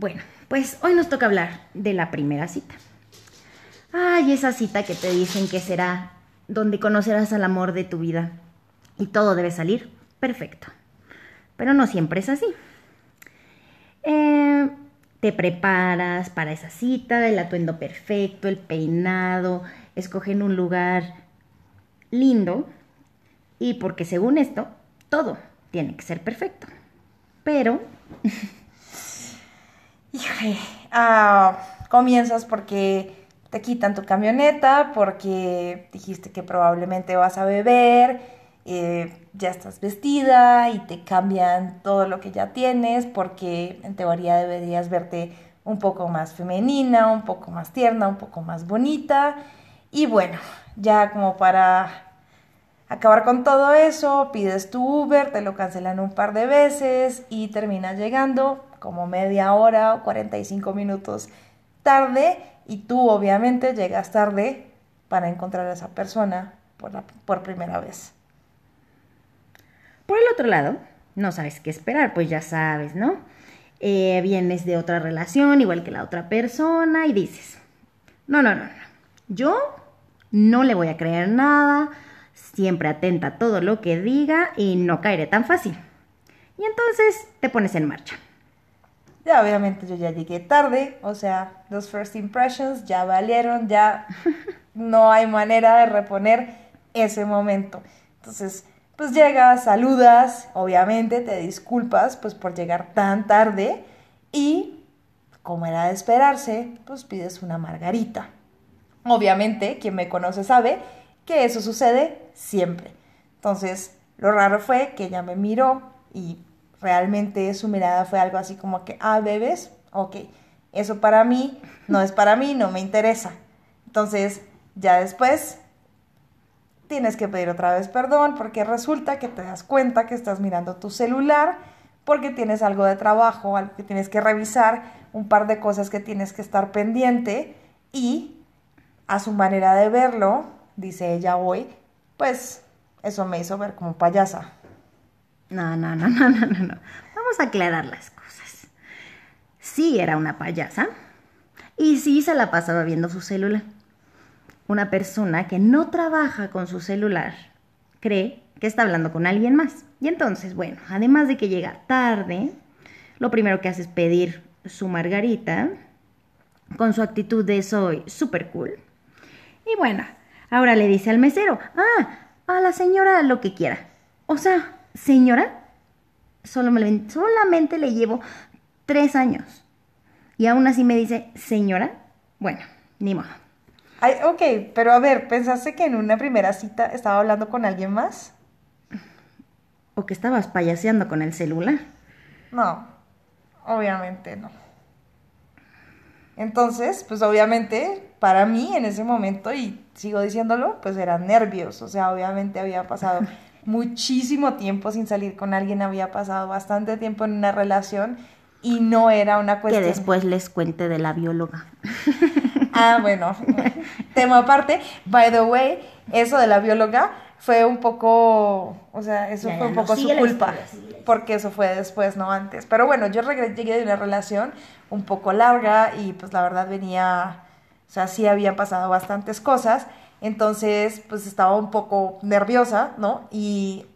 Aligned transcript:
Bueno, 0.00 0.22
pues 0.48 0.78
hoy 0.80 0.94
nos 0.94 1.10
toca 1.10 1.26
hablar 1.26 1.60
de 1.74 1.92
la 1.92 2.10
primera 2.10 2.48
cita. 2.48 2.74
Ay, 3.92 4.32
esa 4.32 4.54
cita 4.54 4.82
que 4.82 4.94
te 4.94 5.10
dicen 5.10 5.46
que 5.46 5.60
será 5.60 6.12
donde 6.48 6.80
conocerás 6.80 7.34
al 7.34 7.44
amor 7.44 7.74
de 7.74 7.84
tu 7.84 7.98
vida 7.98 8.32
y 8.96 9.08
todo 9.08 9.34
debe 9.34 9.50
salir 9.50 9.90
perfecto. 10.18 10.68
Pero 11.58 11.74
no 11.74 11.86
siempre 11.86 12.20
es 12.20 12.30
así. 12.30 12.46
Eh, 14.02 14.70
te 15.20 15.34
preparas 15.34 16.30
para 16.30 16.52
esa 16.52 16.70
cita, 16.70 17.28
el 17.28 17.38
atuendo 17.38 17.78
perfecto, 17.78 18.48
el 18.48 18.56
peinado, 18.56 19.64
escogen 19.96 20.40
un 20.40 20.56
lugar 20.56 21.12
lindo 22.10 22.70
y 23.58 23.74
porque 23.74 24.06
según 24.06 24.38
esto, 24.38 24.66
todo 25.10 25.36
tiene 25.70 25.94
que 25.94 26.02
ser 26.02 26.22
perfecto. 26.22 26.68
Pero... 27.44 27.82
Híjole, 30.12 30.56
ah, 30.90 31.58
comienzas 31.88 32.44
porque 32.44 33.14
te 33.50 33.60
quitan 33.60 33.94
tu 33.94 34.04
camioneta, 34.04 34.90
porque 34.94 35.88
dijiste 35.92 36.32
que 36.32 36.42
probablemente 36.42 37.16
vas 37.16 37.38
a 37.38 37.44
beber, 37.44 38.20
eh, 38.64 39.12
ya 39.34 39.50
estás 39.50 39.80
vestida 39.80 40.70
y 40.70 40.80
te 40.80 41.04
cambian 41.04 41.80
todo 41.82 42.06
lo 42.08 42.20
que 42.20 42.32
ya 42.32 42.52
tienes, 42.52 43.06
porque 43.06 43.80
en 43.84 43.94
teoría 43.94 44.36
deberías 44.36 44.88
verte 44.90 45.32
un 45.64 45.78
poco 45.78 46.08
más 46.08 46.34
femenina, 46.34 47.12
un 47.12 47.22
poco 47.22 47.50
más 47.52 47.72
tierna, 47.72 48.08
un 48.08 48.16
poco 48.16 48.42
más 48.42 48.66
bonita. 48.66 49.36
Y 49.92 50.06
bueno, 50.06 50.38
ya 50.76 51.10
como 51.12 51.36
para 51.36 52.09
acabar 52.90 53.24
con 53.24 53.44
todo 53.44 53.72
eso, 53.72 54.30
pides 54.32 54.70
tu 54.70 54.84
Uber, 54.84 55.30
te 55.30 55.40
lo 55.40 55.54
cancelan 55.54 56.00
un 56.00 56.10
par 56.10 56.34
de 56.34 56.46
veces 56.46 57.24
y 57.30 57.48
terminas 57.48 57.96
llegando 57.96 58.66
como 58.80 59.06
media 59.06 59.54
hora 59.54 59.94
o 59.94 60.02
45 60.02 60.74
minutos 60.74 61.28
tarde 61.84 62.36
y 62.66 62.78
tú 62.78 63.08
obviamente 63.08 63.74
llegas 63.74 64.10
tarde 64.10 64.66
para 65.08 65.28
encontrar 65.28 65.66
a 65.68 65.72
esa 65.72 65.88
persona 65.88 66.54
por, 66.76 66.90
por 67.24 67.42
primera 67.42 67.78
vez. 67.78 68.12
Por 70.06 70.18
el 70.18 70.24
otro 70.32 70.48
lado, 70.48 70.76
no 71.14 71.30
sabes 71.30 71.60
qué 71.60 71.70
esperar, 71.70 72.12
pues 72.12 72.28
ya 72.28 72.42
sabes, 72.42 72.96
¿no? 72.96 73.18
Eh, 73.78 74.20
vienes 74.22 74.64
de 74.64 74.76
otra 74.76 74.98
relación, 74.98 75.60
igual 75.60 75.84
que 75.84 75.92
la 75.92 76.02
otra 76.02 76.28
persona, 76.28 77.06
y 77.06 77.12
dices, 77.12 77.58
no, 78.26 78.42
no, 78.42 78.54
no, 78.54 78.64
no, 78.64 78.70
yo 79.28 79.76
no 80.32 80.64
le 80.64 80.74
voy 80.74 80.88
a 80.88 80.96
creer 80.96 81.28
nada, 81.28 81.90
siempre 82.34 82.88
atenta 82.88 83.28
a 83.28 83.38
todo 83.38 83.60
lo 83.60 83.80
que 83.80 84.00
diga 84.00 84.50
y 84.56 84.76
no 84.76 85.00
caeré 85.00 85.26
tan 85.26 85.44
fácil. 85.44 85.76
Y 86.58 86.64
entonces 86.64 87.28
te 87.40 87.48
pones 87.48 87.74
en 87.74 87.86
marcha. 87.86 88.16
Ya 89.24 89.42
obviamente 89.42 89.86
yo 89.86 89.96
ya 89.96 90.10
llegué 90.10 90.40
tarde, 90.40 90.98
o 91.02 91.14
sea, 91.14 91.64
los 91.68 91.90
first 91.90 92.16
impressions 92.16 92.84
ya 92.86 93.04
valieron, 93.04 93.68
ya 93.68 94.06
no 94.74 95.12
hay 95.12 95.26
manera 95.26 95.76
de 95.78 95.86
reponer 95.86 96.54
ese 96.94 97.24
momento. 97.24 97.82
Entonces, 98.16 98.64
pues 98.96 99.12
llegas, 99.12 99.64
saludas, 99.64 100.48
obviamente 100.54 101.20
te 101.20 101.38
disculpas 101.38 102.16
pues 102.16 102.34
por 102.34 102.54
llegar 102.54 102.92
tan 102.94 103.26
tarde 103.26 103.84
y 104.32 104.84
como 105.42 105.66
era 105.66 105.86
de 105.86 105.94
esperarse, 105.94 106.68
pues 106.84 107.04
pides 107.04 107.42
una 107.42 107.58
margarita. 107.58 108.28
Obviamente, 109.04 109.78
quien 109.78 109.94
me 109.94 110.08
conoce 110.08 110.44
sabe 110.44 110.78
que 111.30 111.44
eso 111.44 111.60
sucede 111.60 112.20
siempre. 112.34 112.90
Entonces, 113.36 113.96
lo 114.16 114.32
raro 114.32 114.58
fue 114.58 114.94
que 114.96 115.04
ella 115.04 115.22
me 115.22 115.36
miró 115.36 115.80
y 116.12 116.42
realmente 116.80 117.54
su 117.54 117.68
mirada 117.68 118.04
fue 118.04 118.18
algo 118.18 118.36
así 118.36 118.56
como 118.56 118.84
que, 118.84 118.98
ah, 119.00 119.20
bebes, 119.20 119.70
ok, 119.92 120.16
eso 120.72 121.00
para 121.00 121.22
mí 121.22 121.62
no 121.86 122.00
es 122.00 122.10
para 122.10 122.34
mí, 122.34 122.54
no 122.54 122.72
me 122.72 122.80
interesa. 122.80 123.30
Entonces, 123.86 124.42
ya 124.74 124.98
después 124.98 125.58
tienes 126.88 127.16
que 127.16 127.28
pedir 127.28 127.48
otra 127.48 127.74
vez 127.74 127.86
perdón 127.86 128.34
porque 128.34 128.64
resulta 128.64 129.20
que 129.20 129.28
te 129.28 129.44
das 129.44 129.62
cuenta 129.62 130.08
que 130.08 130.16
estás 130.16 130.40
mirando 130.40 130.74
tu 130.76 130.90
celular 130.90 131.58
porque 132.04 132.30
tienes 132.30 132.60
algo 132.60 132.84
de 132.84 132.96
trabajo, 132.96 133.56
algo 133.56 133.76
que 133.76 133.84
tienes 133.84 134.08
que 134.08 134.20
revisar, 134.20 134.82
un 135.12 135.28
par 135.28 135.46
de 135.46 135.60
cosas 135.60 135.90
que 135.90 136.00
tienes 136.00 136.32
que 136.32 136.42
estar 136.42 136.72
pendiente 136.72 137.54
y 137.92 138.42
a 139.06 139.20
su 139.20 139.30
manera 139.30 139.74
de 139.74 139.88
verlo, 139.90 140.58
dice 140.80 141.14
ella 141.14 141.36
hoy, 141.36 141.66
pues 142.16 142.62
eso 143.02 143.24
me 143.26 143.38
hizo 143.38 143.58
ver 143.58 143.74
como 143.74 143.94
payasa. 143.94 144.52
No, 145.48 145.76
no, 145.76 145.96
no, 145.96 146.08
no, 146.08 146.28
no, 146.30 146.46
no. 146.46 146.78
Vamos 147.14 147.38
a 147.38 147.44
aclarar 147.44 147.84
las 147.86 148.10
cosas. 148.10 148.68
Sí 149.58 150.00
era 150.00 150.16
una 150.16 150.38
payasa 150.38 150.88
y 151.76 151.98
sí 151.98 152.22
se 152.22 152.34
la 152.34 152.50
pasaba 152.50 152.84
viendo 152.84 153.08
su 153.08 153.20
celular. 153.20 153.62
Una 154.66 154.90
persona 154.90 155.48
que 155.48 155.58
no 155.58 155.90
trabaja 155.90 156.50
con 156.50 156.66
su 156.66 156.80
celular 156.80 157.34
cree 158.00 158.42
que 158.60 158.66
está 158.66 158.82
hablando 158.82 159.12
con 159.12 159.26
alguien 159.26 159.56
más. 159.56 159.84
Y 160.00 160.08
entonces, 160.08 160.54
bueno, 160.54 160.78
además 160.88 161.28
de 161.28 161.36
que 161.36 161.48
llega 161.48 161.82
tarde, 161.86 162.52
lo 163.18 163.30
primero 163.30 163.60
que 163.60 163.68
hace 163.68 163.82
es 163.82 163.88
pedir 163.88 164.42
su 164.64 164.88
margarita 164.88 165.70
con 166.76 166.92
su 166.92 167.02
actitud 167.02 167.44
de 167.44 167.62
soy 167.62 168.02
súper 168.06 168.50
cool. 168.50 168.78
Y 169.66 169.76
bueno, 169.76 170.04
ahora 170.50 170.76
le 170.76 170.88
dice 170.88 171.10
al 171.10 171.18
mesero, 171.18 171.58
ah, 171.76 172.18
a 172.46 172.60
la 172.60 172.72
señora 172.72 173.22
lo 173.22 173.40
que 173.40 173.54
quiera. 173.54 173.78
O 174.26 174.36
sea, 174.36 174.76
señora, 174.94 175.64
solo 176.44 176.70
me, 176.70 177.08
solamente 177.08 177.78
le 177.78 177.94
llevo 177.94 178.20
tres 178.86 179.16
años. 179.16 179.64
Y 180.36 180.46
aún 180.46 180.66
así 180.66 180.84
me 180.84 180.96
dice, 180.96 181.30
señora, 181.34 181.92
bueno, 182.38 182.60
ni 182.98 183.14
modo. 183.14 183.28
Ay, 184.00 184.14
ok, 184.24 184.72
pero 184.74 184.92
a 184.92 184.98
ver, 184.98 185.28
¿pensaste 185.28 185.74
que 185.74 185.84
en 185.84 185.94
una 185.94 186.16
primera 186.16 186.52
cita 186.52 186.86
estaba 186.86 187.20
hablando 187.20 187.50
con 187.50 187.64
alguien 187.66 187.92
más? 187.92 188.32
¿O 189.94 190.06
que 190.06 190.14
estabas 190.14 190.46
payaseando 190.46 191.08
con 191.08 191.20
el 191.20 191.34
celular? 191.34 191.74
No, 192.50 192.86
obviamente 193.66 194.36
no. 194.36 194.50
Entonces, 196.40 197.04
pues 197.06 197.20
obviamente 197.20 198.14
para 198.18 198.46
mí 198.46 198.74
en 198.74 198.86
ese 198.86 199.04
momento, 199.04 199.52
y 199.52 199.78
sigo 199.92 200.22
diciéndolo, 200.22 200.80
pues 200.80 200.96
eran 200.96 201.26
nervios, 201.26 201.82
o 201.82 201.88
sea, 201.88 202.10
obviamente 202.10 202.58
había 202.58 202.86
pasado 202.86 203.20
muchísimo 203.66 204.54
tiempo 204.54 204.90
sin 204.90 205.06
salir 205.06 205.36
con 205.36 205.52
alguien, 205.52 205.82
había 205.82 206.10
pasado 206.12 206.48
bastante 206.48 206.96
tiempo 206.96 207.26
en 207.26 207.32
una 207.32 207.52
relación 207.52 208.16
y 208.62 208.80
no 208.80 209.10
era 209.10 209.38
una 209.38 209.60
cuestión... 209.60 209.82
Que 209.82 209.88
después 209.90 210.24
les 210.24 210.48
cuente 210.48 210.88
de 210.88 210.98
la 210.98 211.12
bióloga. 211.12 211.66
Ah, 212.72 213.00
bueno, 213.02 213.36
tema 214.14 214.38
aparte, 214.38 214.80
by 215.04 215.30
the 215.30 215.42
way, 215.42 215.78
eso 216.10 216.38
de 216.38 216.46
la 216.46 216.60
bióloga 216.60 217.10
fue 217.40 217.64
un 217.64 217.78
poco, 217.78 218.76
o 218.92 219.02
sea, 219.02 219.30
eso 219.30 219.48
fue 219.56 219.66
un 219.66 219.74
poco 219.74 219.96
su 219.96 220.08
culpa, 220.16 220.54
porque 221.06 221.34
eso 221.34 221.50
fue 221.50 221.74
después, 221.74 222.16
no 222.18 222.30
antes. 222.30 222.66
Pero 222.66 222.86
bueno, 222.86 223.06
yo 223.06 223.22
llegué 223.22 223.78
de 223.78 223.82
una 223.82 223.96
relación 223.96 224.52
un 224.90 225.04
poco 225.04 225.32
larga 225.32 225.94
y 225.96 226.12
pues 226.12 226.34
la 226.34 226.42
verdad 226.42 226.68
venía, 226.68 227.44
o 227.88 227.92
sea, 227.92 228.08
sí 228.08 228.26
había 228.26 228.56
pasado 228.56 228.90
bastantes 228.90 229.40
cosas, 229.40 229.86
entonces 230.20 231.02
pues 231.08 231.26
estaba 231.26 231.56
un 231.56 231.70
poco 231.70 232.18
nerviosa, 232.20 232.90
¿no? 232.98 233.22
Y 233.30 233.86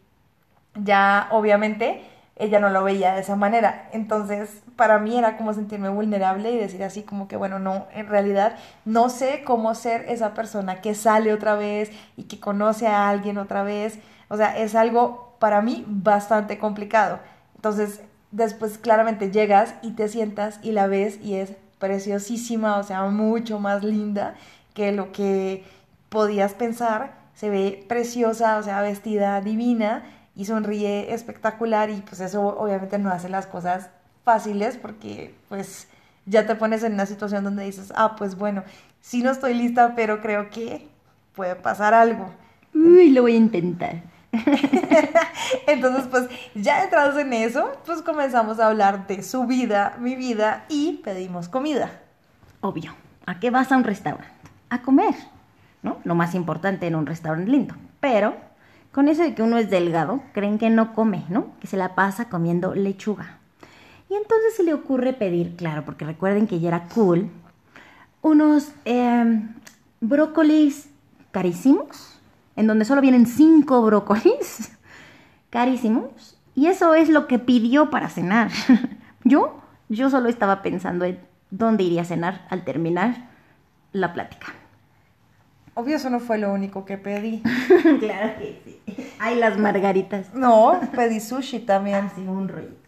ya 0.74 1.28
obviamente 1.30 2.02
ella 2.36 2.60
no 2.60 2.70
lo 2.70 2.82
veía 2.82 3.14
de 3.14 3.20
esa 3.20 3.36
manera. 3.36 3.90
Entonces, 3.92 4.62
para 4.76 4.98
mí 4.98 5.16
era 5.16 5.36
como 5.36 5.54
sentirme 5.54 5.88
vulnerable 5.88 6.50
y 6.52 6.58
decir 6.58 6.82
así 6.82 7.02
como 7.02 7.28
que, 7.28 7.36
bueno, 7.36 7.58
no, 7.58 7.86
en 7.92 8.08
realidad 8.08 8.56
no 8.84 9.08
sé 9.08 9.42
cómo 9.44 9.74
ser 9.74 10.06
esa 10.08 10.34
persona 10.34 10.80
que 10.80 10.94
sale 10.94 11.32
otra 11.32 11.54
vez 11.54 11.90
y 12.16 12.24
que 12.24 12.40
conoce 12.40 12.86
a 12.86 13.08
alguien 13.08 13.38
otra 13.38 13.62
vez. 13.62 13.98
O 14.28 14.36
sea, 14.36 14.56
es 14.58 14.74
algo 14.74 15.36
para 15.38 15.62
mí 15.62 15.84
bastante 15.86 16.58
complicado. 16.58 17.20
Entonces, 17.56 18.00
después 18.30 18.78
claramente 18.78 19.30
llegas 19.30 19.74
y 19.82 19.92
te 19.92 20.08
sientas 20.08 20.58
y 20.62 20.72
la 20.72 20.86
ves 20.86 21.20
y 21.22 21.36
es 21.36 21.54
preciosísima, 21.78 22.78
o 22.78 22.82
sea, 22.82 23.04
mucho 23.06 23.60
más 23.60 23.84
linda 23.84 24.34
que 24.74 24.92
lo 24.92 25.12
que 25.12 25.64
podías 26.08 26.54
pensar. 26.54 27.14
Se 27.34 27.50
ve 27.50 27.84
preciosa, 27.88 28.58
o 28.58 28.62
sea, 28.62 28.80
vestida 28.82 29.40
divina 29.40 30.04
y 30.36 30.46
sonríe 30.46 31.12
espectacular 31.14 31.90
y 31.90 32.00
pues 32.02 32.20
eso 32.20 32.42
obviamente 32.42 32.98
no 32.98 33.10
hace 33.10 33.28
las 33.28 33.46
cosas 33.46 33.90
fáciles 34.24 34.76
porque 34.76 35.34
pues 35.48 35.88
ya 36.26 36.46
te 36.46 36.54
pones 36.54 36.82
en 36.82 36.94
una 36.94 37.06
situación 37.06 37.44
donde 37.44 37.64
dices, 37.64 37.92
ah, 37.96 38.16
pues 38.16 38.36
bueno, 38.36 38.64
sí 39.00 39.22
no 39.22 39.30
estoy 39.30 39.54
lista, 39.54 39.94
pero 39.94 40.20
creo 40.20 40.50
que 40.50 40.88
puede 41.34 41.54
pasar 41.54 41.94
algo. 41.94 42.32
Uy, 42.74 43.10
lo 43.10 43.22
voy 43.22 43.34
a 43.34 43.38
intentar. 43.38 44.02
Entonces, 45.66 46.06
pues 46.10 46.28
ya 46.54 46.84
entrados 46.84 47.16
en 47.18 47.32
eso, 47.32 47.70
pues 47.86 48.02
comenzamos 48.02 48.58
a 48.58 48.66
hablar 48.66 49.06
de 49.06 49.22
su 49.22 49.46
vida, 49.46 49.96
mi 50.00 50.16
vida 50.16 50.64
y 50.68 51.00
pedimos 51.04 51.48
comida. 51.48 52.00
Obvio, 52.60 52.94
¿a 53.26 53.38
qué 53.38 53.50
vas 53.50 53.70
a 53.70 53.76
un 53.76 53.84
restaurante? 53.84 54.32
A 54.70 54.82
comer, 54.82 55.14
¿no? 55.82 55.98
Lo 56.04 56.14
más 56.14 56.34
importante 56.34 56.86
en 56.86 56.96
un 56.96 57.06
restaurante 57.06 57.50
lindo. 57.50 57.74
Pero 58.00 58.34
con 58.90 59.08
eso 59.08 59.22
de 59.22 59.34
que 59.34 59.42
uno 59.42 59.58
es 59.58 59.70
delgado, 59.70 60.22
creen 60.32 60.58
que 60.58 60.70
no 60.70 60.94
come, 60.94 61.24
¿no? 61.28 61.48
Que 61.60 61.66
se 61.66 61.76
la 61.76 61.94
pasa 61.94 62.28
comiendo 62.28 62.74
lechuga. 62.74 63.38
Y 64.14 64.16
entonces 64.16 64.54
se 64.54 64.62
le 64.62 64.72
ocurre 64.72 65.12
pedir, 65.12 65.56
claro, 65.56 65.84
porque 65.84 66.04
recuerden 66.04 66.46
que 66.46 66.60
ya 66.60 66.68
era 66.68 66.84
cool, 66.94 67.30
unos 68.22 68.70
em, 68.84 69.56
brócolis 70.00 70.88
carísimos, 71.32 72.20
en 72.54 72.68
donde 72.68 72.84
solo 72.84 73.00
vienen 73.00 73.26
cinco 73.26 73.82
brócolis 73.82 74.70
carísimos. 75.50 76.38
Y 76.54 76.68
eso 76.68 76.94
es 76.94 77.08
lo 77.08 77.26
que 77.26 77.40
pidió 77.40 77.90
para 77.90 78.08
cenar. 78.08 78.52
yo, 79.24 79.60
yo 79.88 80.08
solo 80.10 80.28
estaba 80.28 80.62
pensando 80.62 81.04
en 81.06 81.18
dónde 81.50 81.82
iría 81.82 82.02
a 82.02 82.04
cenar 82.04 82.46
al 82.50 82.62
terminar 82.62 83.30
la 83.90 84.12
plática. 84.12 84.46
Obvio, 85.74 85.96
eso 85.96 86.08
no 86.08 86.20
fue 86.20 86.38
lo 86.38 86.52
único 86.52 86.84
que 86.84 86.98
pedí. 86.98 87.42
claro 87.98 88.38
que 88.38 88.60
sí. 88.64 89.12
Hay 89.18 89.34
las 89.34 89.58
margaritas. 89.58 90.32
No, 90.34 90.78
pedí 90.94 91.18
sushi 91.18 91.58
también. 91.58 92.12
Sí, 92.14 92.20
un 92.20 92.46
rollo. 92.46 92.83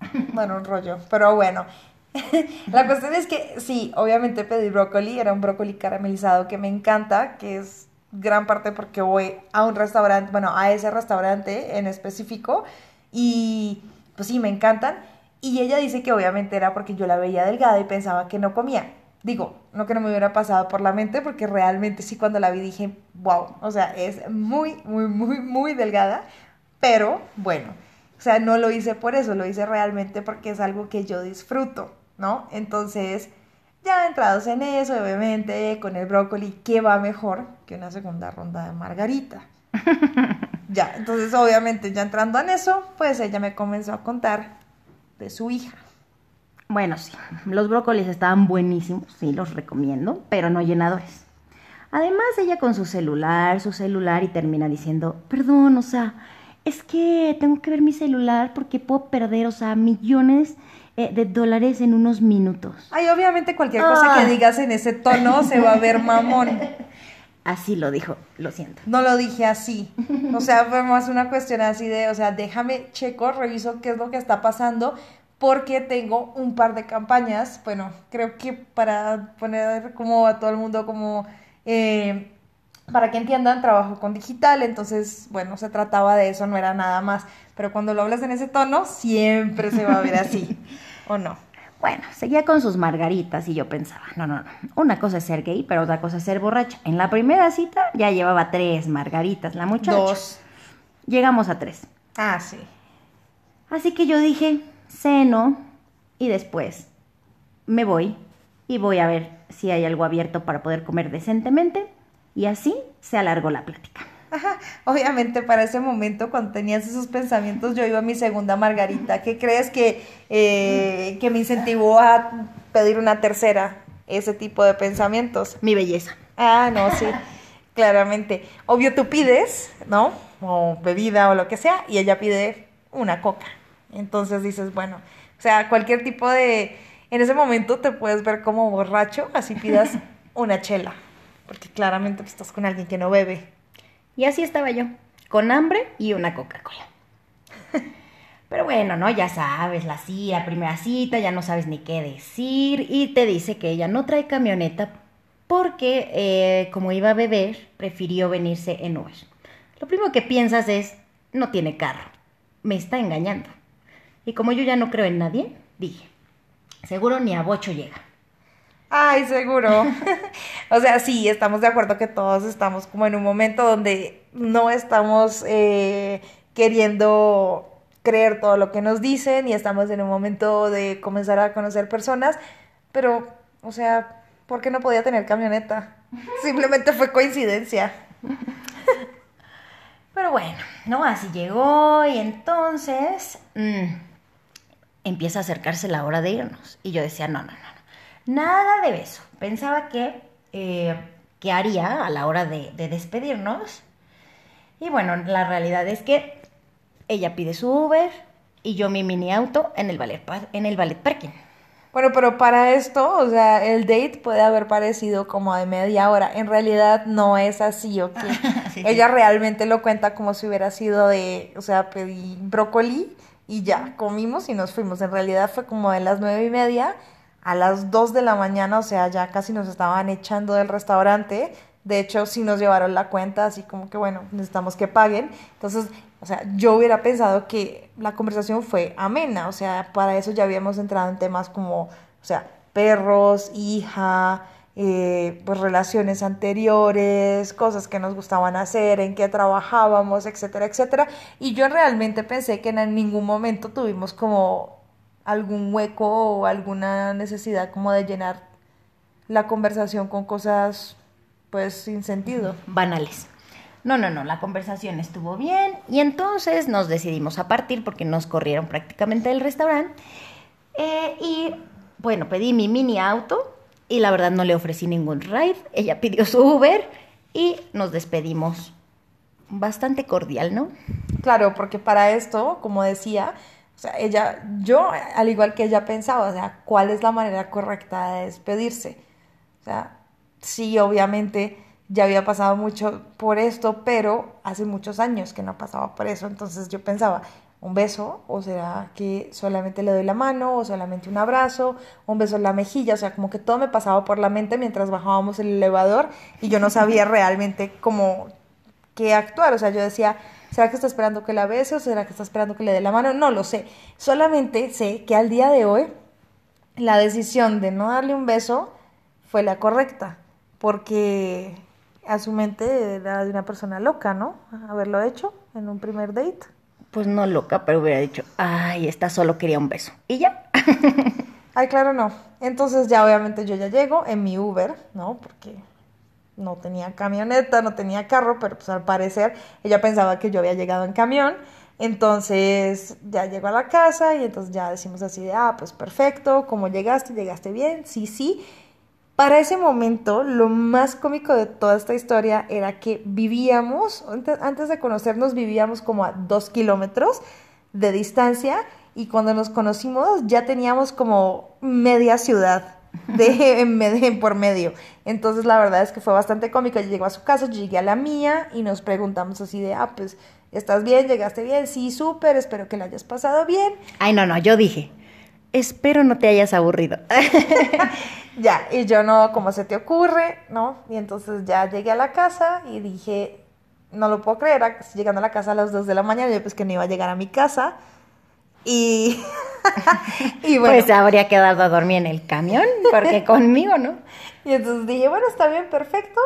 bueno, 0.32 0.56
un 0.56 0.64
rollo, 0.64 0.98
pero 1.10 1.34
bueno. 1.34 1.66
la 2.72 2.86
cuestión 2.86 3.14
es 3.14 3.26
que 3.26 3.54
sí, 3.58 3.92
obviamente 3.96 4.44
pedí 4.44 4.68
brócoli, 4.68 5.20
era 5.20 5.32
un 5.32 5.40
brócoli 5.40 5.74
caramelizado 5.74 6.48
que 6.48 6.58
me 6.58 6.68
encanta, 6.68 7.36
que 7.36 7.58
es 7.58 7.88
gran 8.12 8.46
parte 8.46 8.72
porque 8.72 9.00
voy 9.00 9.36
a 9.52 9.64
un 9.64 9.76
restaurante, 9.76 10.32
bueno, 10.32 10.56
a 10.56 10.72
ese 10.72 10.90
restaurante 10.90 11.78
en 11.78 11.86
específico, 11.86 12.64
y 13.12 13.82
pues 14.16 14.28
sí, 14.28 14.38
me 14.38 14.48
encantan. 14.48 14.98
Y 15.40 15.60
ella 15.60 15.78
dice 15.78 16.02
que 16.02 16.12
obviamente 16.12 16.56
era 16.56 16.74
porque 16.74 16.94
yo 16.94 17.06
la 17.06 17.16
veía 17.16 17.46
delgada 17.46 17.78
y 17.80 17.84
pensaba 17.84 18.28
que 18.28 18.38
no 18.38 18.52
comía. 18.52 18.92
Digo, 19.22 19.56
no 19.72 19.86
que 19.86 19.94
no 19.94 20.00
me 20.00 20.08
hubiera 20.08 20.32
pasado 20.32 20.68
por 20.68 20.80
la 20.80 20.92
mente, 20.92 21.22
porque 21.22 21.46
realmente 21.46 22.02
sí 22.02 22.16
cuando 22.16 22.40
la 22.40 22.50
vi 22.50 22.60
dije, 22.60 22.90
wow, 23.14 23.56
o 23.60 23.70
sea, 23.70 23.92
es 23.96 24.28
muy, 24.30 24.76
muy, 24.84 25.06
muy, 25.08 25.40
muy 25.40 25.74
delgada, 25.74 26.24
pero 26.80 27.20
bueno, 27.36 27.72
o 28.20 28.22
sea, 28.22 28.38
no 28.38 28.58
lo 28.58 28.70
hice 28.70 28.94
por 28.94 29.14
eso, 29.14 29.34
lo 29.34 29.46
hice 29.46 29.64
realmente 29.64 30.20
porque 30.20 30.50
es 30.50 30.60
algo 30.60 30.90
que 30.90 31.06
yo 31.06 31.22
disfruto, 31.22 31.94
¿no? 32.18 32.48
Entonces, 32.50 33.30
ya 33.82 34.06
entrados 34.06 34.46
en 34.46 34.60
eso, 34.60 34.92
obviamente, 34.92 35.80
con 35.80 35.96
el 35.96 36.04
brócoli, 36.04 36.60
¿qué 36.62 36.82
va 36.82 36.98
mejor 36.98 37.46
que 37.64 37.76
una 37.76 37.90
segunda 37.90 38.30
ronda 38.30 38.66
de 38.66 38.72
margarita? 38.72 39.44
ya, 40.68 40.92
entonces 40.98 41.32
obviamente 41.32 41.92
ya 41.92 42.02
entrando 42.02 42.38
en 42.38 42.50
eso, 42.50 42.84
pues 42.98 43.20
ella 43.20 43.40
me 43.40 43.54
comenzó 43.54 43.94
a 43.94 44.02
contar 44.02 44.58
de 45.18 45.30
su 45.30 45.50
hija. 45.50 45.78
Bueno, 46.68 46.98
sí, 46.98 47.12
los 47.46 47.70
brócolis 47.70 48.06
estaban 48.06 48.46
buenísimos, 48.46 49.10
sí, 49.18 49.32
los 49.32 49.54
recomiendo, 49.54 50.22
pero 50.28 50.50
no 50.50 50.60
llenadores. 50.60 51.24
Además, 51.90 52.26
ella 52.36 52.58
con 52.58 52.74
su 52.74 52.84
celular, 52.84 53.62
su 53.62 53.72
celular 53.72 54.24
y 54.24 54.28
termina 54.28 54.68
diciendo, 54.68 55.24
perdón, 55.28 55.78
o 55.78 55.82
sea, 55.82 56.16
es 56.64 56.82
que 56.82 57.36
tengo 57.40 57.60
que 57.60 57.70
ver 57.70 57.82
mi 57.82 57.92
celular 57.92 58.52
porque 58.54 58.78
puedo 58.78 59.06
perder, 59.06 59.46
o 59.46 59.52
sea, 59.52 59.74
millones 59.74 60.56
eh, 60.96 61.10
de 61.12 61.24
dólares 61.24 61.80
en 61.80 61.94
unos 61.94 62.20
minutos. 62.20 62.88
Ay, 62.90 63.08
obviamente 63.08 63.56
cualquier 63.56 63.82
cosa 63.82 64.14
que 64.14 64.20
ah. 64.20 64.26
digas 64.26 64.58
en 64.58 64.72
ese 64.72 64.92
tono 64.92 65.42
se 65.42 65.60
va 65.60 65.72
a 65.72 65.76
ver 65.76 65.98
mamón. 66.02 66.60
Así 67.44 67.74
lo 67.74 67.90
dijo, 67.90 68.16
lo 68.36 68.50
siento. 68.50 68.82
No 68.84 69.00
lo 69.00 69.16
dije 69.16 69.46
así. 69.46 69.90
O 70.34 70.40
sea, 70.40 70.66
fue 70.66 70.82
más 70.82 71.08
una 71.08 71.30
cuestión 71.30 71.62
así 71.62 71.88
de, 71.88 72.08
o 72.10 72.14
sea, 72.14 72.32
déjame 72.32 72.88
checo, 72.92 73.32
reviso 73.32 73.80
qué 73.80 73.90
es 73.90 73.96
lo 73.96 74.10
que 74.10 74.18
está 74.18 74.42
pasando, 74.42 74.94
porque 75.38 75.80
tengo 75.80 76.34
un 76.36 76.54
par 76.54 76.74
de 76.74 76.84
campañas, 76.84 77.60
bueno, 77.64 77.92
creo 78.10 78.36
que 78.36 78.52
para 78.52 79.34
poner 79.38 79.94
como 79.94 80.26
a 80.26 80.38
todo 80.38 80.50
el 80.50 80.58
mundo 80.58 80.84
como, 80.84 81.26
eh, 81.64 82.30
para 82.90 83.10
que 83.10 83.18
entiendan, 83.18 83.62
trabajo 83.62 83.98
con 83.98 84.14
digital, 84.14 84.62
entonces, 84.62 85.26
bueno, 85.30 85.56
se 85.56 85.70
trataba 85.70 86.16
de 86.16 86.28
eso, 86.28 86.46
no 86.46 86.56
era 86.56 86.74
nada 86.74 87.00
más, 87.00 87.24
pero 87.56 87.72
cuando 87.72 87.94
lo 87.94 88.02
hablas 88.02 88.22
en 88.22 88.30
ese 88.30 88.48
tono, 88.48 88.84
siempre 88.84 89.70
se 89.70 89.84
va 89.84 89.98
a 89.98 90.00
ver 90.00 90.16
así, 90.16 90.58
¿o 91.08 91.18
no? 91.18 91.36
Bueno, 91.80 92.02
seguía 92.12 92.44
con 92.44 92.60
sus 92.60 92.76
margaritas 92.76 93.48
y 93.48 93.54
yo 93.54 93.68
pensaba, 93.68 94.04
no, 94.14 94.26
no, 94.26 94.42
no, 94.42 94.44
una 94.74 94.98
cosa 94.98 95.16
es 95.16 95.24
ser 95.24 95.42
gay, 95.42 95.62
pero 95.62 95.82
otra 95.82 96.00
cosa 96.00 96.18
es 96.18 96.24
ser 96.24 96.38
borracha. 96.38 96.78
En 96.84 96.98
la 96.98 97.08
primera 97.08 97.50
cita 97.50 97.90
ya 97.94 98.10
llevaba 98.10 98.50
tres 98.50 98.86
margaritas 98.86 99.54
la 99.54 99.64
muchacha. 99.64 99.96
Dos. 99.96 100.38
Llegamos 101.06 101.48
a 101.48 101.58
tres. 101.58 101.86
Ah, 102.18 102.38
sí. 102.38 102.58
Así 103.70 103.94
que 103.94 104.06
yo 104.06 104.18
dije, 104.18 104.60
ceno 104.88 105.56
y 106.18 106.28
después 106.28 106.88
me 107.66 107.84
voy 107.84 108.14
y 108.68 108.76
voy 108.76 108.98
a 108.98 109.06
ver 109.06 109.30
si 109.48 109.70
hay 109.70 109.84
algo 109.84 110.04
abierto 110.04 110.44
para 110.44 110.62
poder 110.62 110.84
comer 110.84 111.10
decentemente 111.10 111.88
y 112.40 112.46
así 112.46 112.74
se 113.02 113.18
alargó 113.18 113.50
la 113.50 113.66
plática. 113.66 114.00
Obviamente 114.84 115.42
para 115.42 115.62
ese 115.62 115.78
momento 115.78 116.30
cuando 116.30 116.52
tenías 116.52 116.86
esos 116.86 117.06
pensamientos 117.06 117.76
yo 117.76 117.84
iba 117.84 117.98
a 117.98 118.02
mi 118.02 118.14
segunda 118.14 118.56
margarita. 118.56 119.20
¿Qué 119.20 119.36
crees 119.36 119.68
que, 119.68 120.02
eh, 120.30 121.18
que 121.20 121.28
me 121.28 121.40
incentivó 121.40 122.00
a 122.00 122.46
pedir 122.72 122.98
una 122.98 123.20
tercera? 123.20 123.82
Ese 124.06 124.32
tipo 124.32 124.64
de 124.64 124.72
pensamientos. 124.72 125.58
Mi 125.60 125.74
belleza. 125.74 126.16
Ah, 126.38 126.70
no, 126.72 126.90
sí, 126.92 127.04
claramente. 127.74 128.48
Obvio 128.64 128.94
tú 128.94 129.10
pides, 129.10 129.70
¿no? 129.86 130.10
O 130.40 130.78
bebida 130.82 131.28
o 131.28 131.34
lo 131.34 131.46
que 131.46 131.58
sea 131.58 131.84
y 131.88 131.98
ella 131.98 132.18
pide 132.18 132.68
una 132.90 133.20
coca. 133.20 133.48
Entonces 133.92 134.42
dices, 134.42 134.72
bueno, 134.72 134.96
o 134.96 135.42
sea, 135.42 135.68
cualquier 135.68 136.04
tipo 136.04 136.26
de... 136.26 136.74
En 137.10 137.20
ese 137.20 137.34
momento 137.34 137.80
te 137.80 137.92
puedes 137.92 138.24
ver 138.24 138.40
como 138.40 138.70
borracho, 138.70 139.28
así 139.34 139.54
pidas 139.56 139.90
una 140.34 140.62
chela, 140.62 140.94
porque 141.50 141.68
claramente 141.68 142.22
pues, 142.22 142.30
estás 142.30 142.52
con 142.52 142.64
alguien 142.64 142.86
que 142.86 142.96
no 142.96 143.10
bebe. 143.10 143.42
Y 144.16 144.24
así 144.24 144.40
estaba 144.40 144.70
yo, 144.70 144.84
con 145.28 145.50
hambre 145.50 145.88
y 145.98 146.12
una 146.12 146.36
Coca-Cola. 146.36 146.86
Pero 148.48 148.62
bueno, 148.62 148.96
¿no? 148.96 149.10
Ya 149.10 149.28
sabes, 149.28 149.84
la, 149.84 149.98
la 150.06 150.44
primera 150.44 150.76
cita, 150.76 151.18
ya 151.18 151.32
no 151.32 151.42
sabes 151.42 151.66
ni 151.66 151.78
qué 151.78 152.02
decir 152.02 152.86
y 152.88 153.08
te 153.14 153.26
dice 153.26 153.56
que 153.56 153.70
ella 153.70 153.88
no 153.88 154.06
trae 154.06 154.28
camioneta 154.28 154.92
porque 155.48 156.08
eh, 156.12 156.70
como 156.70 156.92
iba 156.92 157.10
a 157.10 157.14
beber, 157.14 157.68
prefirió 157.76 158.28
venirse 158.28 158.78
en 158.82 158.98
Uber. 158.98 159.12
Lo 159.80 159.88
primero 159.88 160.12
que 160.12 160.22
piensas 160.22 160.68
es, 160.68 160.94
no 161.32 161.50
tiene 161.50 161.76
carro, 161.76 162.12
me 162.62 162.76
está 162.76 163.00
engañando. 163.00 163.48
Y 164.24 164.34
como 164.34 164.52
yo 164.52 164.62
ya 164.62 164.76
no 164.76 164.88
creo 164.92 165.06
en 165.06 165.18
nadie, 165.18 165.50
dije, 165.78 166.06
seguro 166.86 167.18
ni 167.18 167.34
a 167.34 167.42
Bocho 167.42 167.72
llega. 167.72 168.04
Ay, 168.90 169.24
seguro. 169.26 169.86
o 170.70 170.80
sea, 170.80 170.98
sí, 170.98 171.28
estamos 171.28 171.60
de 171.60 171.68
acuerdo 171.68 171.96
que 171.96 172.08
todos 172.08 172.42
estamos 172.42 172.88
como 172.88 173.06
en 173.06 173.14
un 173.14 173.22
momento 173.22 173.64
donde 173.64 174.20
no 174.32 174.68
estamos 174.68 175.44
eh, 175.46 176.20
queriendo 176.54 177.82
creer 178.02 178.40
todo 178.40 178.56
lo 178.56 178.72
que 178.72 178.82
nos 178.82 179.00
dicen 179.00 179.46
y 179.46 179.52
estamos 179.52 179.90
en 179.90 180.00
un 180.00 180.08
momento 180.08 180.70
de 180.70 181.00
comenzar 181.00 181.38
a 181.38 181.52
conocer 181.52 181.88
personas, 181.88 182.36
pero, 182.90 183.28
o 183.62 183.70
sea, 183.70 184.22
¿por 184.46 184.60
qué 184.60 184.72
no 184.72 184.80
podía 184.80 185.04
tener 185.04 185.24
camioneta? 185.24 185.96
Simplemente 186.42 186.92
fue 186.92 187.12
coincidencia. 187.12 187.92
pero 190.14 190.32
bueno, 190.32 190.58
no, 190.86 191.04
así 191.04 191.28
llegó 191.32 192.04
y 192.04 192.18
entonces... 192.18 193.38
Mm, 193.54 194.10
empieza 195.04 195.38
a 195.38 195.42
acercarse 195.42 195.88
la 195.88 196.04
hora 196.04 196.20
de 196.20 196.30
irnos. 196.30 196.78
Y 196.82 196.92
yo 196.92 197.02
decía, 197.02 197.28
no, 197.28 197.42
no, 197.42 197.52
no, 197.52 197.79
nada 198.26 198.80
de 198.82 198.92
beso. 198.92 199.22
Pensaba 199.38 199.88
que, 199.88 200.20
eh, 200.52 200.94
¿qué 201.38 201.52
haría 201.52 202.04
a 202.04 202.10
la 202.10 202.26
hora 202.26 202.44
de, 202.44 202.72
despedirnos? 202.76 203.82
Y 204.80 204.88
bueno, 204.88 205.16
la 205.16 205.48
realidad 205.48 205.86
es 205.88 206.02
que 206.02 206.40
ella 207.08 207.34
pide 207.34 207.54
su 207.54 207.70
Uber 207.70 208.10
y 208.62 208.74
yo 208.74 208.90
mi 208.90 209.02
mini 209.02 209.32
auto 209.32 209.72
en 209.76 209.90
el 209.90 209.98
ballet, 209.98 210.22
en 210.52 210.66
el 210.66 210.76
ballet 210.76 210.98
parking. 210.98 211.30
Bueno, 211.92 212.10
pero 212.14 212.38
para 212.38 212.72
esto, 212.74 213.18
o 213.18 213.28
sea, 213.28 213.64
el 213.64 213.82
date 213.82 214.20
puede 214.22 214.40
haber 214.42 214.68
parecido 214.68 215.26
como 215.26 215.56
de 215.56 215.66
media 215.66 216.08
hora. 216.10 216.30
En 216.32 216.46
realidad 216.46 217.06
no 217.06 217.36
es 217.36 217.60
así, 217.60 218.00
¿ok? 218.00 218.16
Ella 218.76 219.08
realmente 219.08 219.66
lo 219.66 219.82
cuenta 219.82 220.14
como 220.14 220.32
si 220.34 220.46
hubiera 220.46 220.70
sido 220.70 221.08
de, 221.08 221.52
o 221.56 221.62
sea, 221.62 221.90
pedí 221.90 222.38
brócoli 222.40 223.16
y 223.48 223.64
ya, 223.64 223.94
comimos 223.96 224.48
y 224.48 224.54
nos 224.54 224.70
fuimos. 224.70 225.00
En 225.00 225.10
realidad 225.10 225.50
fue 225.52 225.66
como 225.66 225.90
de 225.90 225.98
las 225.98 226.20
nueve 226.20 226.44
y 226.44 226.50
media 226.50 226.94
a 227.42 227.54
las 227.54 227.90
dos 227.90 228.12
de 228.12 228.22
la 228.22 228.34
mañana, 228.34 228.78
o 228.78 228.82
sea, 228.82 229.08
ya 229.08 229.28
casi 229.28 229.52
nos 229.52 229.68
estaban 229.68 230.08
echando 230.08 230.54
del 230.54 230.68
restaurante. 230.68 231.54
De 231.84 231.98
hecho, 231.98 232.26
sí 232.26 232.42
nos 232.42 232.60
llevaron 232.60 232.94
la 232.94 233.08
cuenta, 233.08 233.46
así 233.46 233.62
como 233.62 233.88
que, 233.88 233.96
bueno, 233.96 234.22
necesitamos 234.32 234.76
que 234.76 234.88
paguen. 234.88 235.30
Entonces, 235.54 235.86
o 236.20 236.26
sea, 236.26 236.42
yo 236.56 236.74
hubiera 236.74 237.02
pensado 237.02 237.48
que 237.48 237.90
la 237.98 238.14
conversación 238.14 238.62
fue 238.62 238.94
amena, 238.98 239.48
o 239.48 239.52
sea, 239.52 239.90
para 239.94 240.16
eso 240.16 240.32
ya 240.32 240.44
habíamos 240.44 240.76
entrado 240.78 241.08
en 241.08 241.18
temas 241.18 241.48
como, 241.48 241.84
o 241.84 241.88
sea, 242.24 242.46
perros, 242.74 243.50
hija, 243.54 244.44
eh, 244.76 245.42
pues 245.46 245.58
relaciones 245.58 246.22
anteriores, 246.22 247.54
cosas 247.54 247.88
que 247.88 247.98
nos 247.98 248.14
gustaban 248.14 248.54
hacer, 248.56 249.00
en 249.00 249.14
qué 249.14 249.28
trabajábamos, 249.28 250.26
etcétera, 250.26 250.66
etcétera. 250.66 251.08
Y 251.38 251.54
yo 251.54 251.68
realmente 251.68 252.22
pensé 252.22 252.60
que 252.60 252.68
en 252.68 252.94
ningún 252.94 253.24
momento 253.24 253.70
tuvimos 253.70 254.12
como 254.12 254.79
algún 255.30 255.72
hueco 255.72 256.08
o 256.08 256.46
alguna 256.46 257.14
necesidad 257.14 257.70
como 257.70 257.92
de 257.92 258.04
llenar 258.04 258.48
la 259.28 259.46
conversación 259.46 260.08
con 260.08 260.24
cosas 260.24 260.96
pues 261.50 261.74
sin 261.74 262.02
sentido. 262.02 262.56
Banales. 262.66 263.28
No, 263.82 263.96
no, 263.96 264.10
no, 264.10 264.24
la 264.24 264.40
conversación 264.40 265.00
estuvo 265.00 265.36
bien 265.36 265.78
y 265.88 266.00
entonces 266.00 266.68
nos 266.68 266.88
decidimos 266.88 267.38
a 267.38 267.48
partir 267.48 267.82
porque 267.82 268.04
nos 268.04 268.26
corrieron 268.26 268.66
prácticamente 268.66 269.28
del 269.28 269.40
restaurante. 269.40 269.94
Eh, 270.74 271.16
y 271.20 271.54
bueno, 271.98 272.28
pedí 272.28 272.52
mi 272.52 272.68
mini 272.68 272.98
auto 272.98 273.56
y 273.88 274.00
la 274.00 274.10
verdad 274.10 274.32
no 274.32 274.44
le 274.44 274.54
ofrecí 274.54 274.86
ningún 274.86 275.20
ride. 275.20 275.56
Ella 275.72 276.00
pidió 276.00 276.24
su 276.24 276.42
Uber 276.42 276.88
y 277.32 277.56
nos 277.72 277.92
despedimos. 277.92 278.72
Bastante 279.48 280.04
cordial, 280.04 280.54
¿no? 280.54 280.68
Claro, 281.22 281.54
porque 281.54 281.80
para 281.80 282.12
esto, 282.12 282.58
como 282.62 282.84
decía, 282.84 283.34
o 283.80 283.82
sea, 283.82 283.98
ella, 283.98 284.42
yo, 284.58 284.90
al 284.90 285.30
igual 285.30 285.54
que 285.54 285.64
ella 285.64 285.86
pensaba, 285.86 286.28
o 286.28 286.32
sea, 286.34 286.60
¿cuál 286.66 286.90
es 286.90 287.02
la 287.02 287.12
manera 287.12 287.48
correcta 287.48 288.12
de 288.12 288.26
despedirse? 288.26 288.98
O 289.62 289.64
sea, 289.64 289.96
sí, 290.42 290.78
obviamente 290.78 291.56
ya 291.88 292.04
había 292.04 292.22
pasado 292.22 292.56
mucho 292.56 293.00
por 293.16 293.38
esto, 293.38 293.82
pero 293.82 294.34
hace 294.44 294.66
muchos 294.66 295.00
años 295.00 295.32
que 295.32 295.42
no 295.42 295.56
pasaba 295.56 295.94
por 295.94 296.08
eso. 296.08 296.26
Entonces 296.26 296.68
yo 296.68 296.84
pensaba, 296.84 297.22
¿un 297.62 297.72
beso? 297.72 298.22
¿O 298.28 298.42
será 298.42 298.90
que 298.94 299.30
solamente 299.32 299.82
le 299.82 299.92
doy 299.92 300.04
la 300.04 300.12
mano? 300.12 300.58
¿O 300.58 300.64
solamente 300.66 301.08
un 301.08 301.16
abrazo? 301.16 301.76
¿Un 302.04 302.18
beso 302.18 302.36
en 302.36 302.42
la 302.42 302.52
mejilla? 302.52 302.92
O 302.92 302.98
sea, 302.98 303.14
como 303.14 303.30
que 303.30 303.38
todo 303.38 303.56
me 303.56 303.68
pasaba 303.68 304.04
por 304.04 304.18
la 304.18 304.28
mente 304.28 304.58
mientras 304.58 304.90
bajábamos 304.90 305.38
el 305.38 305.46
elevador 305.46 306.10
y 306.42 306.50
yo 306.50 306.60
no 306.60 306.68
sabía 306.68 307.04
realmente 307.06 307.72
cómo 307.80 308.28
qué 308.94 309.14
actuar. 309.14 309.54
O 309.54 309.58
sea, 309.58 309.70
yo 309.70 309.80
decía, 309.80 310.18
¿será 310.50 310.70
que 310.70 310.76
está 310.76 310.86
esperando 310.86 311.24
que 311.24 311.32
la 311.32 311.46
bese 311.46 311.74
o 311.74 311.80
será 311.80 312.04
que 312.04 312.10
está 312.10 312.22
esperando 312.22 312.56
que 312.56 312.64
le 312.64 312.72
dé 312.72 312.80
la 312.80 312.92
mano? 312.92 313.12
No 313.12 313.30
lo 313.30 313.44
sé. 313.44 313.66
Solamente 313.96 314.70
sé 314.72 315.04
que 315.04 315.14
al 315.16 315.28
día 315.28 315.50
de 315.50 315.64
hoy 315.64 315.88
la 316.76 316.96
decisión 316.96 317.60
de 317.60 317.70
no 317.70 317.88
darle 317.90 318.14
un 318.14 318.26
beso 318.26 318.72
fue 319.30 319.42
la 319.42 319.58
correcta, 319.58 320.18
porque 320.58 321.54
a 322.06 322.18
su 322.18 322.32
mente 322.32 322.96
era 322.96 323.24
de 323.24 323.30
una 323.30 323.44
persona 323.44 323.80
loca, 323.80 324.14
¿no? 324.14 324.34
Haberlo 324.68 325.00
hecho 325.02 325.32
en 325.54 325.68
un 325.68 325.78
primer 325.78 326.12
date. 326.12 326.40
Pues 326.90 327.06
no 327.06 327.24
loca, 327.26 327.64
pero 327.64 327.80
hubiera 327.80 328.00
dicho, 328.00 328.24
ay, 328.36 328.88
esta 328.88 329.10
solo 329.10 329.38
quería 329.38 329.58
un 329.58 329.68
beso. 329.68 329.92
Y 330.08 330.18
ya. 330.18 330.50
ay, 331.54 331.68
claro, 331.68 331.92
no. 331.92 332.10
Entonces 332.40 332.88
ya 332.88 333.04
obviamente 333.04 333.44
yo 333.46 333.54
ya 333.54 333.68
llego 333.68 334.04
en 334.06 334.24
mi 334.24 334.38
Uber, 334.38 334.74
¿no? 334.94 335.18
Porque 335.22 335.54
no 336.40 336.56
tenía 336.56 336.94
camioneta, 336.94 337.62
no 337.62 337.74
tenía 337.74 338.08
carro, 338.08 338.38
pero 338.40 338.56
pues 338.56 338.68
al 338.68 338.84
parecer 338.84 339.34
ella 339.62 339.80
pensaba 339.80 340.18
que 340.18 340.30
yo 340.30 340.40
había 340.40 340.54
llegado 340.54 340.84
en 340.84 340.92
camión. 340.92 341.36
Entonces 341.78 342.98
ya 343.08 343.26
llego 343.26 343.48
a 343.48 343.52
la 343.52 343.68
casa 343.68 344.14
y 344.14 344.24
entonces 344.24 344.52
ya 344.52 344.70
decimos 344.70 345.02
así 345.02 345.24
de, 345.24 345.32
ah, 345.32 345.54
pues 345.58 345.72
perfecto, 345.72 346.46
¿cómo 346.46 346.68
llegaste? 346.68 347.14
¿Llegaste 347.14 347.52
bien? 347.52 347.86
Sí, 347.86 348.06
sí. 348.06 348.44
Para 349.16 349.38
ese 349.38 349.56
momento, 349.56 350.22
lo 350.22 350.48
más 350.48 350.96
cómico 350.96 351.34
de 351.34 351.46
toda 351.46 351.76
esta 351.76 351.94
historia 351.94 352.46
era 352.48 352.80
que 352.80 353.02
vivíamos, 353.04 354.04
antes 354.40 354.68
de 354.68 354.78
conocernos, 354.78 355.34
vivíamos 355.34 355.82
como 355.82 356.04
a 356.04 356.12
dos 356.12 356.50
kilómetros 356.50 357.20
de 357.72 357.92
distancia 357.92 358.58
y 358.94 359.06
cuando 359.06 359.34
nos 359.34 359.50
conocimos 359.50 360.22
ya 360.26 360.44
teníamos 360.46 360.92
como 360.92 361.56
media 361.60 362.18
ciudad 362.18 362.79
de, 363.08 363.60
en, 364.06 364.20
por 364.20 364.34
medio. 364.34 364.72
Entonces 365.04 365.44
la 365.44 365.58
verdad 365.58 365.82
es 365.82 365.92
que 365.92 366.00
fue 366.00 366.12
bastante 366.12 366.50
cómico. 366.50 366.80
Yo 366.80 366.88
llegué 366.88 367.04
a 367.04 367.10
su 367.10 367.22
casa, 367.22 367.46
yo 367.46 367.52
llegué 367.52 367.78
a 367.78 367.82
la 367.82 367.96
mía 367.96 368.48
y 368.52 368.62
nos 368.62 368.82
preguntamos 368.82 369.40
así 369.40 369.60
de, 369.60 369.74
ah, 369.74 369.92
pues, 369.96 370.16
¿estás 370.52 370.84
bien? 370.84 371.08
¿Llegaste 371.08 371.42
bien? 371.42 371.66
Sí, 371.66 371.90
súper, 371.90 372.36
espero 372.36 372.68
que 372.68 372.76
la 372.76 372.86
hayas 372.86 373.04
pasado 373.04 373.46
bien. 373.46 373.74
Ay, 373.98 374.12
no, 374.12 374.26
no, 374.26 374.38
yo 374.38 374.56
dije, 374.56 374.90
espero 375.52 376.04
no 376.04 376.18
te 376.18 376.28
hayas 376.28 376.52
aburrido. 376.54 376.98
ya, 378.38 378.62
y 378.70 378.84
yo 378.86 379.02
no, 379.02 379.32
como 379.32 379.52
se 379.52 379.64
te 379.64 379.76
ocurre, 379.76 380.38
¿no? 380.48 380.78
Y 380.88 380.96
entonces 380.96 381.44
ya 381.44 381.68
llegué 381.68 381.90
a 381.90 381.96
la 381.96 382.12
casa 382.12 382.62
y 382.66 382.80
dije, 382.80 383.44
no 383.92 384.08
lo 384.08 384.22
puedo 384.22 384.38
creer, 384.38 384.62
llegando 384.94 385.18
a 385.18 385.22
la 385.22 385.30
casa 385.30 385.52
a 385.52 385.54
las 385.54 385.72
2 385.72 385.86
de 385.86 385.94
la 385.94 386.02
mañana, 386.02 386.32
yo 386.32 386.40
pues 386.42 386.54
que 386.54 386.64
no 386.64 386.72
iba 386.72 386.84
a 386.84 386.86
llegar 386.86 387.08
a 387.10 387.16
mi 387.16 387.26
casa. 387.26 387.76
Y, 388.64 389.22
y 390.42 390.58
bueno. 390.58 390.74
Pues 390.74 390.90
habría 390.90 391.28
quedado 391.28 391.62
a 391.62 391.68
dormir 391.68 391.98
en 391.98 392.06
el 392.06 392.26
camión, 392.26 392.64
porque 392.90 393.24
conmigo, 393.26 393.78
¿no? 393.78 393.98
Y 394.44 394.52
entonces 394.52 394.86
dije, 394.86 395.08
bueno, 395.08 395.26
está 395.28 395.48
bien, 395.48 395.68
perfecto. 395.70 396.20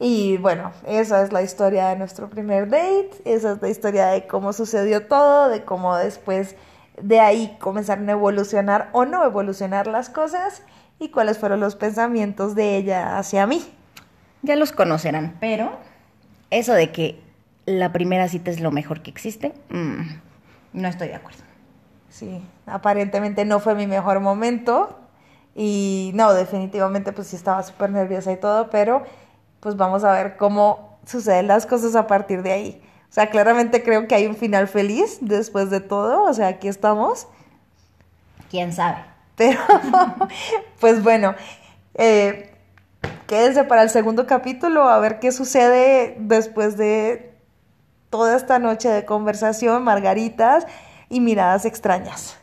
Y 0.00 0.36
bueno, 0.36 0.72
esa 0.86 1.22
es 1.22 1.32
la 1.32 1.42
historia 1.42 1.88
de 1.88 1.96
nuestro 1.96 2.30
primer 2.30 2.68
date, 2.68 3.10
esa 3.24 3.52
es 3.52 3.62
la 3.62 3.68
historia 3.68 4.06
de 4.06 4.26
cómo 4.26 4.52
sucedió 4.52 5.06
todo, 5.06 5.48
de 5.48 5.64
cómo 5.64 5.96
después 5.96 6.54
de 7.02 7.20
ahí 7.20 7.56
comenzaron 7.58 8.08
a 8.08 8.12
evolucionar 8.12 8.90
o 8.92 9.04
no 9.04 9.24
evolucionar 9.24 9.88
las 9.88 10.08
cosas 10.08 10.62
y 11.00 11.08
cuáles 11.08 11.38
fueron 11.38 11.58
los 11.60 11.74
pensamientos 11.74 12.54
de 12.54 12.76
ella 12.76 13.18
hacia 13.18 13.46
mí. 13.46 13.64
Ya 14.42 14.54
los 14.54 14.70
conocerán, 14.70 15.36
pero 15.40 15.78
eso 16.50 16.74
de 16.74 16.92
que 16.92 17.20
la 17.66 17.92
primera 17.92 18.28
cita 18.28 18.52
es 18.52 18.60
lo 18.60 18.70
mejor 18.70 19.02
que 19.02 19.10
existe, 19.10 19.52
mm, 19.68 20.02
no 20.74 20.88
estoy 20.88 21.08
de 21.08 21.16
acuerdo. 21.16 21.47
Sí, 22.10 22.42
aparentemente 22.66 23.44
no 23.44 23.60
fue 23.60 23.74
mi 23.74 23.86
mejor 23.86 24.20
momento 24.20 24.98
y 25.54 26.12
no, 26.14 26.32
definitivamente 26.34 27.12
pues 27.12 27.28
sí 27.28 27.36
estaba 27.36 27.62
súper 27.62 27.90
nerviosa 27.90 28.32
y 28.32 28.36
todo, 28.36 28.70
pero 28.70 29.02
pues 29.60 29.76
vamos 29.76 30.04
a 30.04 30.12
ver 30.12 30.36
cómo 30.36 30.98
suceden 31.04 31.48
las 31.48 31.66
cosas 31.66 31.96
a 31.96 32.06
partir 32.06 32.42
de 32.42 32.52
ahí. 32.52 32.82
O 33.10 33.12
sea, 33.12 33.30
claramente 33.30 33.82
creo 33.82 34.06
que 34.06 34.14
hay 34.14 34.26
un 34.26 34.36
final 34.36 34.68
feliz 34.68 35.18
después 35.20 35.70
de 35.70 35.80
todo. 35.80 36.24
O 36.24 36.34
sea, 36.34 36.48
aquí 36.48 36.68
estamos. 36.68 37.26
¿Quién 38.50 38.72
sabe? 38.72 38.98
Pero, 39.36 39.58
pues 40.80 41.02
bueno, 41.02 41.34
eh, 41.94 42.54
quédense 43.26 43.64
para 43.64 43.82
el 43.82 43.90
segundo 43.90 44.26
capítulo 44.26 44.88
a 44.88 44.98
ver 44.98 45.20
qué 45.20 45.32
sucede 45.32 46.16
después 46.18 46.76
de 46.76 47.34
toda 48.10 48.36
esta 48.36 48.58
noche 48.58 48.88
de 48.88 49.04
conversación, 49.04 49.84
margaritas 49.84 50.66
y 51.10 51.20
miradas 51.20 51.64
extrañas. 51.64 52.37